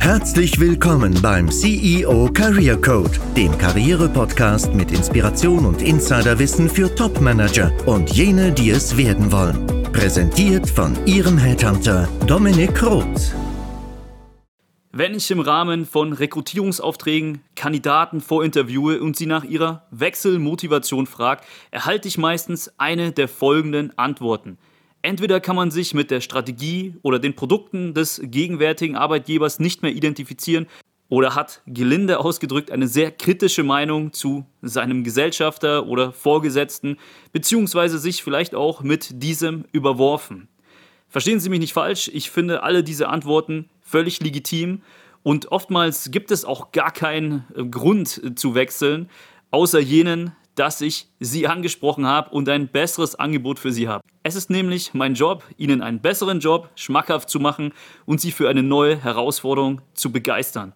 [0.00, 8.10] Herzlich willkommen beim CEO Career Code, dem Karriere-Podcast mit Inspiration und Insiderwissen für Top-Manager und
[8.10, 9.66] jene, die es werden wollen.
[9.92, 13.34] Präsentiert von Ihrem Headhunter Dominik Roth.
[14.92, 22.08] Wenn ich im Rahmen von Rekrutierungsaufträgen Kandidaten vorinterviewe und sie nach ihrer Wechselmotivation frage, erhalte
[22.08, 24.56] ich meistens eine der folgenden Antworten.
[25.08, 29.92] Entweder kann man sich mit der Strategie oder den Produkten des gegenwärtigen Arbeitgebers nicht mehr
[29.92, 30.66] identifizieren
[31.08, 36.98] oder hat gelinde ausgedrückt eine sehr kritische Meinung zu seinem Gesellschafter oder Vorgesetzten,
[37.32, 40.48] beziehungsweise sich vielleicht auch mit diesem überworfen.
[41.08, 44.82] Verstehen Sie mich nicht falsch, ich finde alle diese Antworten völlig legitim
[45.22, 49.08] und oftmals gibt es auch gar keinen Grund zu wechseln,
[49.52, 54.02] außer jenen, dass ich Sie angesprochen habe und ein besseres Angebot für Sie habe.
[54.22, 57.72] Es ist nämlich mein Job, Ihnen einen besseren Job schmackhaft zu machen
[58.06, 60.72] und Sie für eine neue Herausforderung zu begeistern.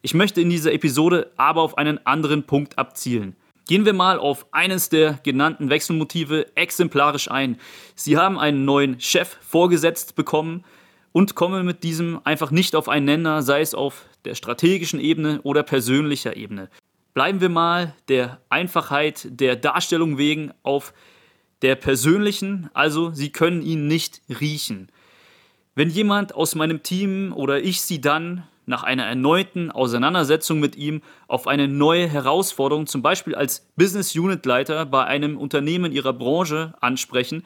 [0.00, 3.36] Ich möchte in dieser Episode aber auf einen anderen Punkt abzielen.
[3.66, 7.58] Gehen wir mal auf eines der genannten Wechselmotive exemplarisch ein.
[7.94, 10.64] Sie haben einen neuen Chef vorgesetzt bekommen
[11.12, 15.40] und kommen mit diesem einfach nicht auf einen Nenner, sei es auf der strategischen Ebene
[15.42, 16.70] oder persönlicher Ebene.
[17.18, 20.94] Bleiben wir mal der Einfachheit der Darstellung wegen auf
[21.62, 24.88] der persönlichen, also Sie können ihn nicht riechen.
[25.74, 31.02] Wenn jemand aus meinem Team oder ich Sie dann nach einer erneuten Auseinandersetzung mit ihm
[31.26, 36.74] auf eine neue Herausforderung, zum Beispiel als Business Unit Leiter bei einem Unternehmen Ihrer Branche
[36.80, 37.44] ansprechen,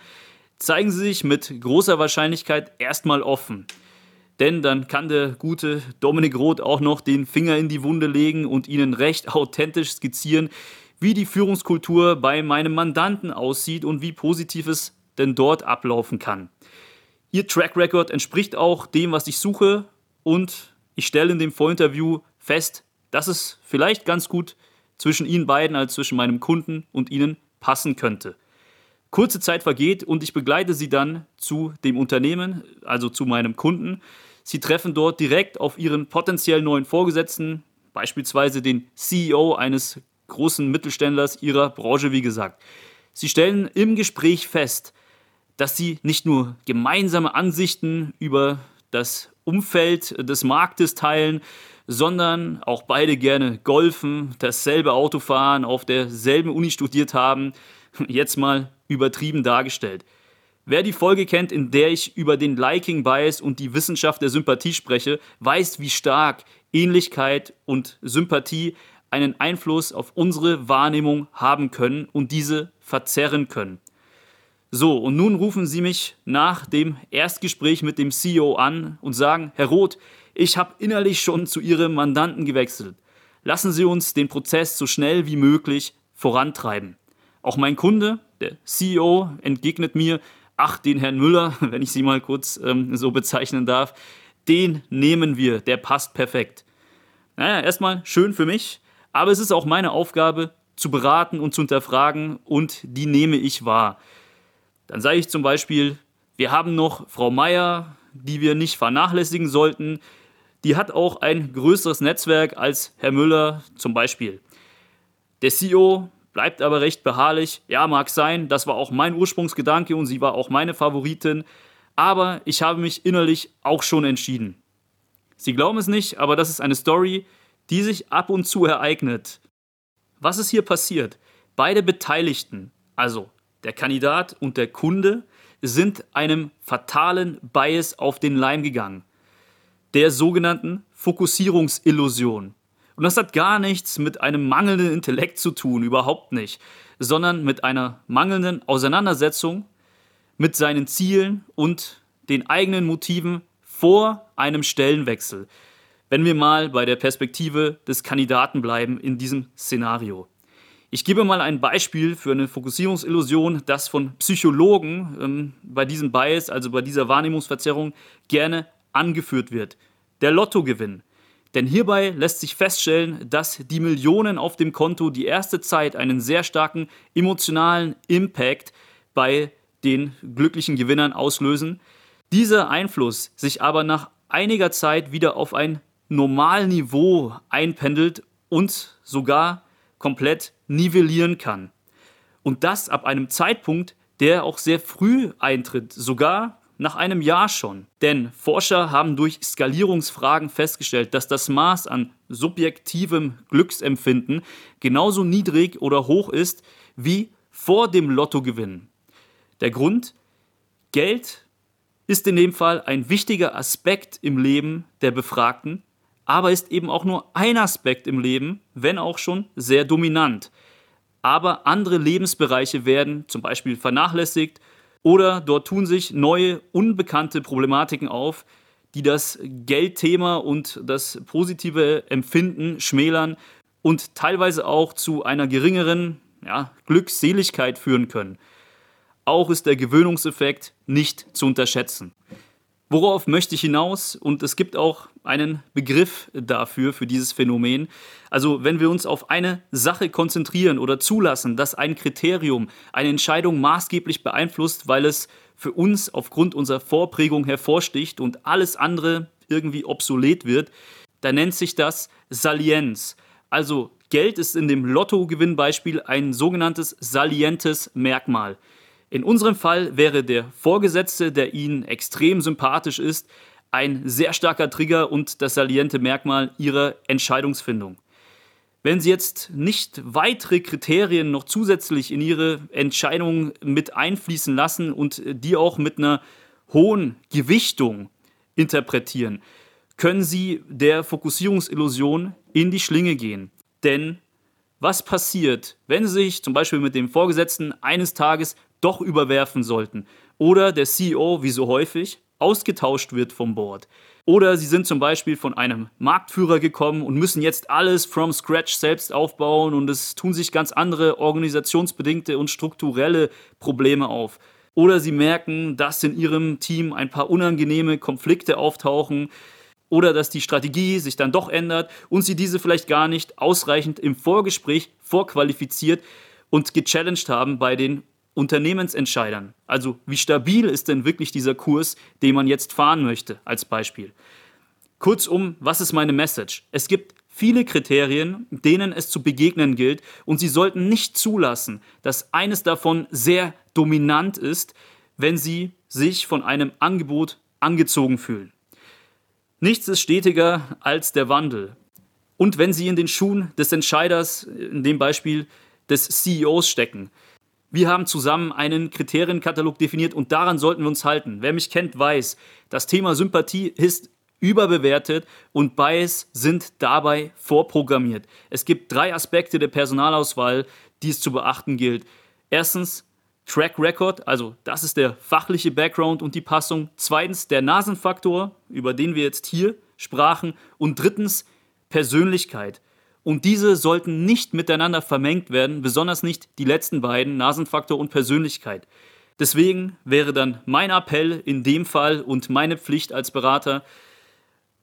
[0.58, 3.66] zeigen Sie sich mit großer Wahrscheinlichkeit erstmal offen.
[4.40, 8.46] Denn dann kann der gute Dominik Roth auch noch den Finger in die Wunde legen
[8.46, 10.48] und Ihnen recht authentisch skizzieren,
[11.00, 16.48] wie die Führungskultur bei meinem Mandanten aussieht und wie positiv es denn dort ablaufen kann.
[17.30, 19.84] Ihr Track Record entspricht auch dem, was ich suche
[20.22, 24.56] und ich stelle in dem Vorinterview fest, dass es vielleicht ganz gut
[24.98, 28.36] zwischen Ihnen beiden als zwischen meinem Kunden und Ihnen passen könnte.
[29.12, 34.00] Kurze Zeit vergeht und ich begleite Sie dann zu dem Unternehmen, also zu meinem Kunden.
[34.42, 37.62] Sie treffen dort direkt auf Ihren potenziell neuen Vorgesetzten,
[37.92, 42.62] beispielsweise den CEO eines großen Mittelständlers Ihrer Branche, wie gesagt.
[43.12, 44.94] Sie stellen im Gespräch fest,
[45.58, 48.60] dass Sie nicht nur gemeinsame Ansichten über
[48.92, 51.42] das Umfeld des Marktes teilen,
[51.86, 57.52] sondern auch beide gerne golfen, dasselbe Auto fahren, auf derselben Uni studiert haben,
[58.08, 60.04] jetzt mal übertrieben dargestellt.
[60.64, 64.28] Wer die Folge kennt, in der ich über den Liking Bias und die Wissenschaft der
[64.28, 68.76] Sympathie spreche, weiß, wie stark Ähnlichkeit und Sympathie
[69.10, 73.80] einen Einfluss auf unsere Wahrnehmung haben können und diese verzerren können.
[74.70, 79.52] So, und nun rufen Sie mich nach dem Erstgespräch mit dem CEO an und sagen,
[79.54, 79.98] Herr Roth,
[80.32, 82.96] ich habe innerlich schon zu Ihrem Mandanten gewechselt.
[83.44, 86.96] Lassen Sie uns den Prozess so schnell wie möglich vorantreiben.
[87.42, 90.20] Auch mein Kunde, der CEO, entgegnet mir,
[90.56, 93.94] ach, den Herrn Müller, wenn ich Sie mal kurz ähm, so bezeichnen darf,
[94.48, 96.64] den nehmen wir, der passt perfekt.
[97.36, 98.80] Naja, erstmal schön für mich,
[99.12, 103.64] aber es ist auch meine Aufgabe, zu beraten und zu hinterfragen und die nehme ich
[103.64, 103.98] wahr.
[104.86, 105.98] Dann sage ich zum Beispiel,
[106.36, 110.00] wir haben noch Frau Meier, die wir nicht vernachlässigen sollten.
[110.64, 114.40] Die hat auch ein größeres Netzwerk als Herr Müller zum Beispiel.
[115.42, 117.62] Der CEO bleibt aber recht beharrlich.
[117.68, 121.44] Ja, mag sein, das war auch mein Ursprungsgedanke und sie war auch meine Favoritin,
[121.96, 124.62] aber ich habe mich innerlich auch schon entschieden.
[125.36, 127.26] Sie glauben es nicht, aber das ist eine Story,
[127.70, 129.40] die sich ab und zu ereignet.
[130.20, 131.18] Was ist hier passiert?
[131.56, 133.30] Beide Beteiligten, also
[133.64, 135.24] der Kandidat und der Kunde,
[135.60, 139.04] sind einem fatalen Bias auf den Leim gegangen.
[139.94, 142.54] Der sogenannten Fokussierungsillusion.
[143.02, 146.60] Und das hat gar nichts mit einem mangelnden Intellekt zu tun, überhaupt nicht,
[147.00, 149.64] sondern mit einer mangelnden Auseinandersetzung
[150.38, 155.48] mit seinen Zielen und den eigenen Motiven vor einem Stellenwechsel.
[156.10, 160.28] Wenn wir mal bei der Perspektive des Kandidaten bleiben in diesem Szenario.
[160.92, 166.50] Ich gebe mal ein Beispiel für eine Fokussierungsillusion, das von Psychologen ähm, bei diesem Bias,
[166.50, 167.94] also bei dieser Wahrnehmungsverzerrung,
[168.28, 169.76] gerne angeführt wird.
[170.20, 171.02] Der Lottogewinn.
[171.54, 176.20] Denn hierbei lässt sich feststellen, dass die Millionen auf dem Konto die erste Zeit einen
[176.20, 178.72] sehr starken emotionalen Impact
[179.12, 179.52] bei
[179.84, 181.80] den glücklichen Gewinnern auslösen.
[182.32, 189.64] Dieser Einfluss sich aber nach einiger Zeit wieder auf ein Normalniveau einpendelt und sogar
[189.98, 191.70] komplett nivellieren kann.
[192.42, 197.86] Und das ab einem Zeitpunkt, der auch sehr früh eintritt, sogar nach einem Jahr schon.
[198.02, 204.42] Denn Forscher haben durch Skalierungsfragen festgestellt, dass das Maß an subjektivem Glücksempfinden
[204.80, 206.62] genauso niedrig oder hoch ist
[206.96, 208.88] wie vor dem Lottogewinn.
[209.60, 210.14] Der Grund?
[210.90, 211.46] Geld
[212.06, 215.82] ist in dem Fall ein wichtiger Aspekt im Leben der Befragten,
[216.24, 220.50] aber ist eben auch nur ein Aspekt im Leben, wenn auch schon sehr dominant.
[221.22, 224.60] Aber andere Lebensbereiche werden zum Beispiel vernachlässigt
[225.02, 228.44] oder dort tun sich neue, unbekannte Problematiken auf,
[228.94, 233.36] die das Geldthema und das positive Empfinden schmälern
[233.80, 238.38] und teilweise auch zu einer geringeren ja, Glückseligkeit führen können.
[239.24, 242.12] Auch ist der Gewöhnungseffekt nicht zu unterschätzen.
[242.92, 244.16] Worauf möchte ich hinaus?
[244.16, 247.88] Und es gibt auch einen Begriff dafür, für dieses Phänomen.
[248.28, 253.62] Also wenn wir uns auf eine Sache konzentrieren oder zulassen, dass ein Kriterium eine Entscheidung
[253.62, 260.44] maßgeblich beeinflusst, weil es für uns aufgrund unserer Vorprägung hervorsticht und alles andere irgendwie obsolet
[260.44, 260.70] wird,
[261.22, 263.16] dann nennt sich das Salienz.
[263.48, 268.58] Also Geld ist in dem Lottogewinnbeispiel ein sogenanntes salientes Merkmal.
[269.12, 273.28] In unserem Fall wäre der Vorgesetzte, der Ihnen extrem sympathisch ist,
[273.70, 277.98] ein sehr starker Trigger und das saliente Merkmal Ihrer Entscheidungsfindung.
[278.82, 285.20] Wenn Sie jetzt nicht weitere Kriterien noch zusätzlich in Ihre Entscheidung mit einfließen lassen und
[285.26, 286.22] die auch mit einer
[286.72, 288.08] hohen Gewichtung
[288.54, 289.42] interpretieren,
[289.98, 293.50] können Sie der Fokussierungsillusion in die Schlinge gehen.
[293.84, 294.22] Denn
[294.82, 300.06] was passiert, wenn Sie sich zum Beispiel mit dem Vorgesetzten eines Tages doch überwerfen sollten.
[300.38, 303.86] Oder der CEO, wie so häufig, ausgetauscht wird vom Board.
[304.24, 308.74] Oder sie sind zum Beispiel von einem Marktführer gekommen und müssen jetzt alles from scratch
[308.74, 313.30] selbst aufbauen und es tun sich ganz andere organisationsbedingte und strukturelle
[313.60, 314.40] Probleme auf.
[314.74, 319.28] Oder sie merken, dass in ihrem Team ein paar unangenehme Konflikte auftauchen
[319.92, 323.98] oder dass die Strategie sich dann doch ändert und sie diese vielleicht gar nicht ausreichend
[323.98, 326.02] im Vorgespräch vorqualifiziert
[326.48, 328.02] und gechallenged haben bei den
[328.32, 329.52] Unternehmensentscheidern.
[329.66, 334.12] Also wie stabil ist denn wirklich dieser Kurs, den man jetzt fahren möchte, als Beispiel.
[334.98, 336.66] Kurzum, was ist meine Message?
[336.72, 342.32] Es gibt viele Kriterien, denen es zu begegnen gilt und Sie sollten nicht zulassen, dass
[342.32, 344.72] eines davon sehr dominant ist,
[345.18, 348.54] wenn Sie sich von einem Angebot angezogen fühlen.
[349.64, 351.76] Nichts ist stetiger als der Wandel.
[352.36, 355.46] Und wenn Sie in den Schuhen des Entscheiders, in dem Beispiel
[355.88, 357.12] des CEOs stecken,
[357.70, 361.42] wir haben zusammen einen Kriterienkatalog definiert und daran sollten wir uns halten.
[361.42, 362.36] Wer mich kennt, weiß,
[362.70, 364.10] das Thema Sympathie ist
[364.40, 368.26] überbewertet und Bias sind dabei vorprogrammiert.
[368.50, 370.66] Es gibt drei Aspekte der Personalauswahl,
[371.04, 372.04] die es zu beachten gilt.
[372.50, 373.04] Erstens
[373.52, 376.88] Track Record, also das ist der fachliche Background und die Passung.
[376.96, 380.54] Zweitens der Nasenfaktor, über den wir jetzt hier sprachen.
[380.78, 381.44] Und drittens
[381.90, 382.80] Persönlichkeit.
[383.24, 388.88] Und diese sollten nicht miteinander vermengt werden, besonders nicht die letzten beiden, Nasenfaktor und Persönlichkeit.
[389.38, 393.84] Deswegen wäre dann mein Appell in dem Fall und meine Pflicht als Berater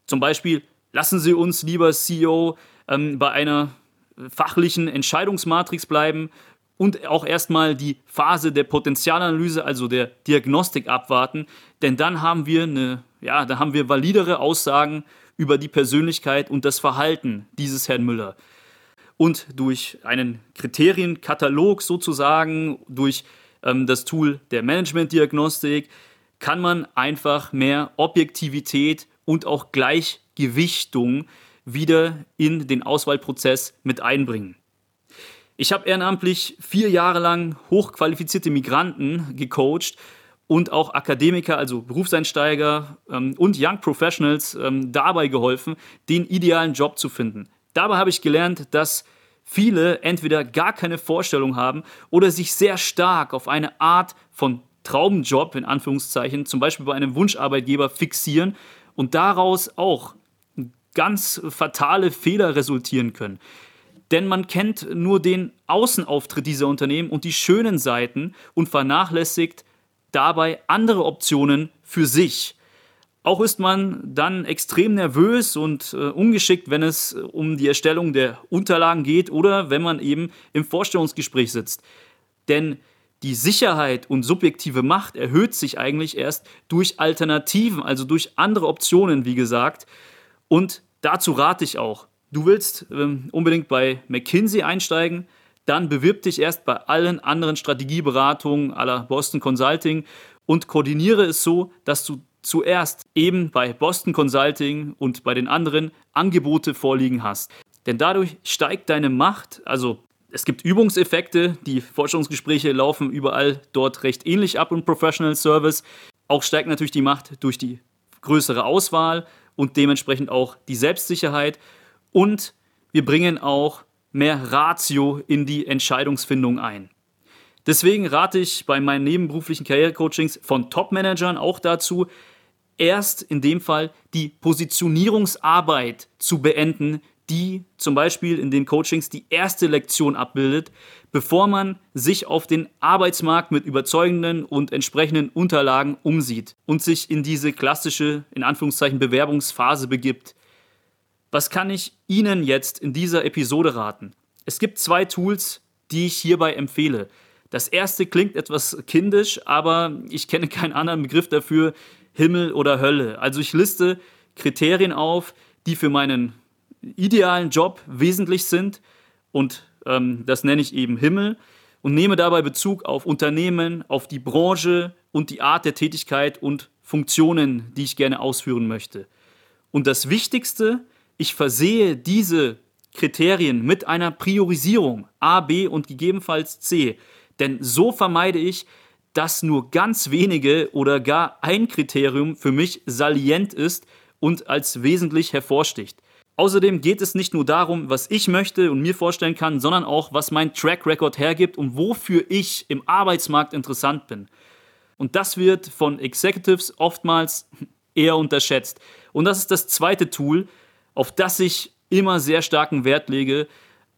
[0.05, 0.61] zum Beispiel,
[0.91, 2.55] lassen Sie uns lieber CEO
[2.87, 3.69] ähm, bei einer
[4.29, 6.29] fachlichen Entscheidungsmatrix bleiben
[6.79, 11.45] und auch erstmal die Phase der Potenzialanalyse, also der Diagnostik abwarten,
[11.81, 15.03] denn dann haben wir eine, ja, da haben wir validere Aussagen
[15.35, 18.37] über die Persönlichkeit und das Verhalten dieses Herrn Müller.
[19.17, 23.25] Und durch einen Kriterienkatalog sozusagen, durch
[23.61, 25.89] ähm, das Tool der Managementdiagnostik,
[26.39, 31.25] kann man einfach mehr Objektivität und auch Gleichgewichtung
[31.65, 34.55] wieder in den Auswahlprozess mit einbringen.
[35.61, 39.97] Ich habe ehrenamtlich vier Jahre lang hochqualifizierte Migranten gecoacht
[40.47, 45.75] und auch Akademiker, also Berufseinsteiger ähm, und Young Professionals ähm, dabei geholfen,
[46.07, 47.49] den idealen Job zu finden.
[47.73, 49.03] Dabei habe ich gelernt, dass
[49.43, 55.55] viele entweder gar keine Vorstellung haben oder sich sehr stark auf eine Art von Traumjob
[55.55, 58.55] in Anführungszeichen, zum Beispiel bei einem Wunscharbeitgeber, fixieren
[58.95, 60.15] und daraus auch
[60.93, 63.39] ganz fatale Fehler resultieren können.
[64.11, 69.63] Denn man kennt nur den Außenauftritt dieser Unternehmen und die schönen Seiten und vernachlässigt
[70.11, 72.55] dabei andere Optionen für sich.
[73.21, 78.13] Auch ist man dann extrem nervös und äh, ungeschickt, wenn es äh, um die Erstellung
[78.13, 81.83] der Unterlagen geht oder wenn man eben im Vorstellungsgespräch sitzt.
[82.47, 82.79] Denn
[83.21, 89.25] die Sicherheit und subjektive Macht erhöht sich eigentlich erst durch Alternativen, also durch andere Optionen,
[89.25, 89.85] wie gesagt.
[90.47, 92.07] Und dazu rate ich auch.
[92.31, 95.27] Du willst ähm, unbedingt bei McKinsey einsteigen,
[95.65, 100.05] dann bewirb dich erst bei allen anderen Strategieberatungen aller Boston Consulting
[100.45, 105.91] und koordiniere es so, dass du zuerst eben bei Boston Consulting und bei den anderen
[106.13, 107.51] Angebote vorliegen hast.
[107.85, 114.27] Denn dadurch steigt deine Macht, also es gibt Übungseffekte, die Forschungsgespräche laufen überall dort recht
[114.27, 115.83] ähnlich ab im Professional Service.
[116.27, 117.79] Auch steigt natürlich die Macht durch die
[118.21, 121.57] größere Auswahl und dementsprechend auch die Selbstsicherheit.
[122.11, 122.53] Und
[122.91, 126.89] wir bringen auch mehr Ratio in die Entscheidungsfindung ein.
[127.67, 132.07] Deswegen rate ich bei meinen nebenberuflichen Karrierecoachings von Top-Managern auch dazu,
[132.77, 139.25] erst in dem Fall die Positionierungsarbeit zu beenden, die zum Beispiel in den Coachings die
[139.29, 140.71] erste Lektion abbildet,
[141.11, 147.21] bevor man sich auf den Arbeitsmarkt mit überzeugenden und entsprechenden Unterlagen umsieht und sich in
[147.21, 150.35] diese klassische, in Anführungszeichen, Bewerbungsphase begibt.
[151.31, 154.13] Was kann ich Ihnen jetzt in dieser Episode raten?
[154.45, 157.07] Es gibt zwei Tools, die ich hierbei empfehle.
[157.49, 161.73] Das erste klingt etwas kindisch, aber ich kenne keinen anderen Begriff dafür,
[162.13, 163.19] Himmel oder Hölle.
[163.19, 163.99] Also ich liste
[164.35, 165.33] Kriterien auf,
[165.65, 166.33] die für meinen
[166.81, 168.81] idealen Job wesentlich sind
[169.31, 171.37] und ähm, das nenne ich eben Himmel
[171.81, 176.69] und nehme dabei Bezug auf Unternehmen, auf die Branche und die Art der Tätigkeit und
[176.81, 179.07] Funktionen, die ich gerne ausführen möchte.
[179.71, 180.85] Und das Wichtigste,
[181.19, 182.59] ich versehe diese
[182.95, 186.97] Kriterien mit einer Priorisierung A, B und gegebenenfalls C.
[187.39, 188.65] Denn so vermeide ich,
[189.13, 193.85] dass nur ganz wenige oder gar ein Kriterium für mich salient ist
[194.19, 196.01] und als wesentlich hervorsticht.
[196.37, 200.13] Außerdem geht es nicht nur darum, was ich möchte und mir vorstellen kann, sondern auch,
[200.13, 204.29] was mein Track Record hergibt und wofür ich im Arbeitsmarkt interessant bin.
[204.95, 207.49] Und das wird von Executives oftmals
[207.93, 208.79] eher unterschätzt.
[209.11, 210.47] Und das ist das zweite Tool,
[210.93, 213.47] auf das ich immer sehr starken Wert lege,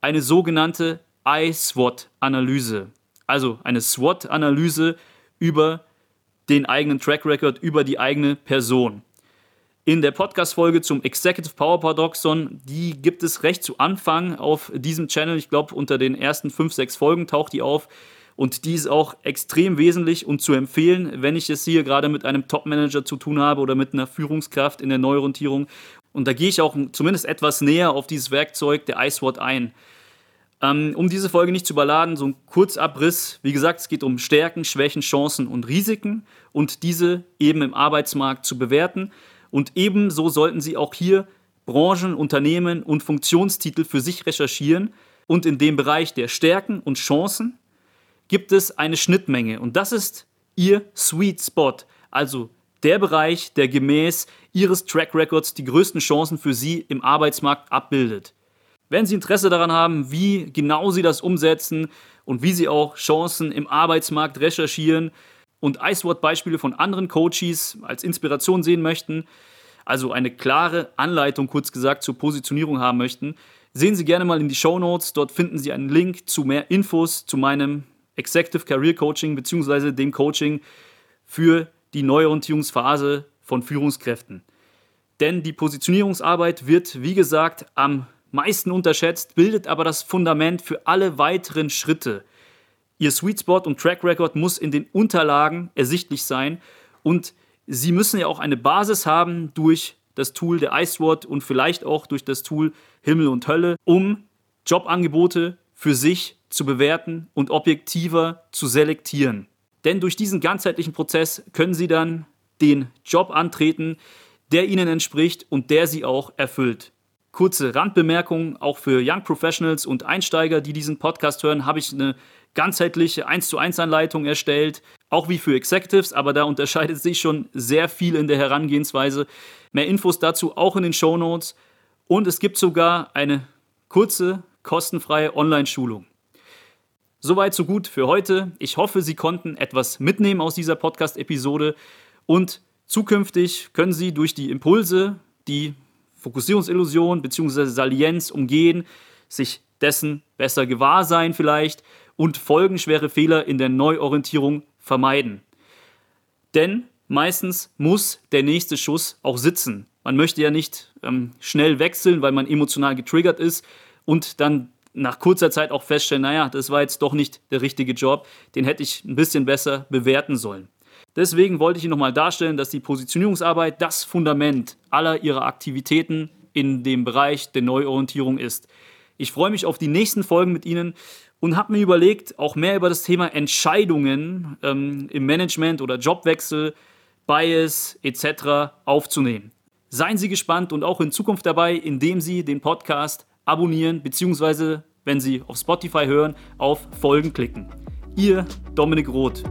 [0.02, 2.92] eine sogenannte I-SWOT-Analyse
[3.32, 4.98] also eine SWOT-Analyse
[5.40, 5.86] über
[6.50, 9.04] den eigenen Track Record, über die eigene Person.
[9.86, 15.08] In der Podcast-Folge zum Executive Power Paradoxon, die gibt es recht zu Anfang auf diesem
[15.08, 15.38] Channel.
[15.38, 17.88] Ich glaube, unter den ersten fünf, sechs Folgen taucht die auf.
[18.36, 22.26] Und die ist auch extrem wesentlich und zu empfehlen, wenn ich es hier gerade mit
[22.26, 25.68] einem Top-Manager zu tun habe oder mit einer Führungskraft in der Neuorientierung.
[26.14, 29.74] Und da gehe ich auch zumindest etwas näher auf dieses Werkzeug der iSWOT ein.
[30.62, 33.40] Ähm, um diese Folge nicht zu überladen, so ein Kurzabriss.
[33.42, 38.46] Wie gesagt, es geht um Stärken, Schwächen, Chancen und Risiken und diese eben im Arbeitsmarkt
[38.46, 39.12] zu bewerten.
[39.50, 41.28] Und ebenso sollten Sie auch hier
[41.66, 44.94] Branchen, Unternehmen und Funktionstitel für sich recherchieren.
[45.28, 47.58] Und in dem Bereich der Stärken und Chancen
[48.28, 49.60] gibt es eine Schnittmenge.
[49.60, 51.78] Und das ist Ihr Sweet Spot,
[52.12, 52.50] also
[52.84, 58.34] der Bereich, der gemäß Ihres Track Records die größten Chancen für Sie im Arbeitsmarkt abbildet.
[58.90, 61.90] Wenn Sie Interesse daran haben, wie genau Sie das umsetzen
[62.26, 65.12] und wie Sie auch Chancen im Arbeitsmarkt recherchieren
[65.60, 69.26] und IceWord-Beispiele von anderen Coaches als Inspiration sehen möchten,
[69.86, 73.36] also eine klare Anleitung, kurz gesagt, zur Positionierung haben möchten,
[73.74, 75.14] sehen Sie gerne mal in die Show Notes.
[75.14, 77.84] Dort finden Sie einen Link zu mehr Infos zu meinem
[78.16, 79.92] Executive Career Coaching bzw.
[79.92, 80.62] dem Coaching
[81.26, 84.44] für die Neuorientierungsphase von Führungskräften.
[85.20, 91.18] Denn die Positionierungsarbeit wird, wie gesagt, am meisten unterschätzt, bildet aber das Fundament für alle
[91.18, 92.24] weiteren Schritte.
[92.98, 96.62] Ihr Sweet Spot und Track Record muss in den Unterlagen ersichtlich sein
[97.04, 97.34] und
[97.68, 102.06] Sie müssen ja auch eine Basis haben durch das Tool der iSWOT und vielleicht auch
[102.06, 104.24] durch das Tool Himmel und Hölle, um
[104.66, 109.48] Jobangebote für sich zu bewerten und objektiver zu selektieren.
[109.84, 112.26] Denn durch diesen ganzheitlichen Prozess können Sie dann
[112.62, 113.98] den Job antreten,
[114.52, 116.92] der Ihnen entspricht und der Sie auch erfüllt.
[117.32, 122.16] Kurze Randbemerkung, auch für Young Professionals und Einsteiger, die diesen Podcast hören, habe ich eine
[122.54, 127.48] ganzheitliche 1 zu 1 Anleitung erstellt, auch wie für Executives, aber da unterscheidet sich schon
[127.54, 129.28] sehr viel in der Herangehensweise.
[129.72, 131.56] Mehr Infos dazu auch in den Show Notes
[132.08, 133.48] und es gibt sogar eine
[133.88, 136.06] kurze, kostenfreie Online-Schulung.
[137.24, 138.52] Soweit, so gut für heute.
[138.58, 141.76] Ich hoffe, Sie konnten etwas mitnehmen aus dieser Podcast-Episode
[142.26, 145.76] und zukünftig können Sie durch die Impulse, die
[146.16, 147.66] Fokussierungsillusion bzw.
[147.66, 148.88] Salienz umgehen,
[149.30, 151.84] sich dessen besser gewahr sein vielleicht
[152.16, 155.42] und folgenschwere Fehler in der Neuorientierung vermeiden.
[156.56, 159.86] Denn meistens muss der nächste Schuss auch sitzen.
[160.04, 163.64] Man möchte ja nicht ähm, schnell wechseln, weil man emotional getriggert ist
[164.06, 167.94] und dann nach kurzer Zeit auch feststellen, naja, das war jetzt doch nicht der richtige
[167.94, 170.68] Job, den hätte ich ein bisschen besser bewerten sollen.
[171.16, 176.84] Deswegen wollte ich Ihnen nochmal darstellen, dass die Positionierungsarbeit das Fundament aller Ihrer Aktivitäten in
[176.84, 178.68] dem Bereich der Neuorientierung ist.
[179.18, 180.94] Ich freue mich auf die nächsten Folgen mit Ihnen
[181.40, 186.74] und habe mir überlegt, auch mehr über das Thema Entscheidungen ähm, im Management oder Jobwechsel,
[187.28, 188.74] Bias etc.
[188.86, 189.52] aufzunehmen.
[189.90, 195.20] Seien Sie gespannt und auch in Zukunft dabei, indem Sie den Podcast abonnieren, beziehungsweise, wenn
[195.20, 197.68] Sie auf Spotify hören, auf Folgen klicken.
[198.16, 199.44] Ihr Dominik Roth.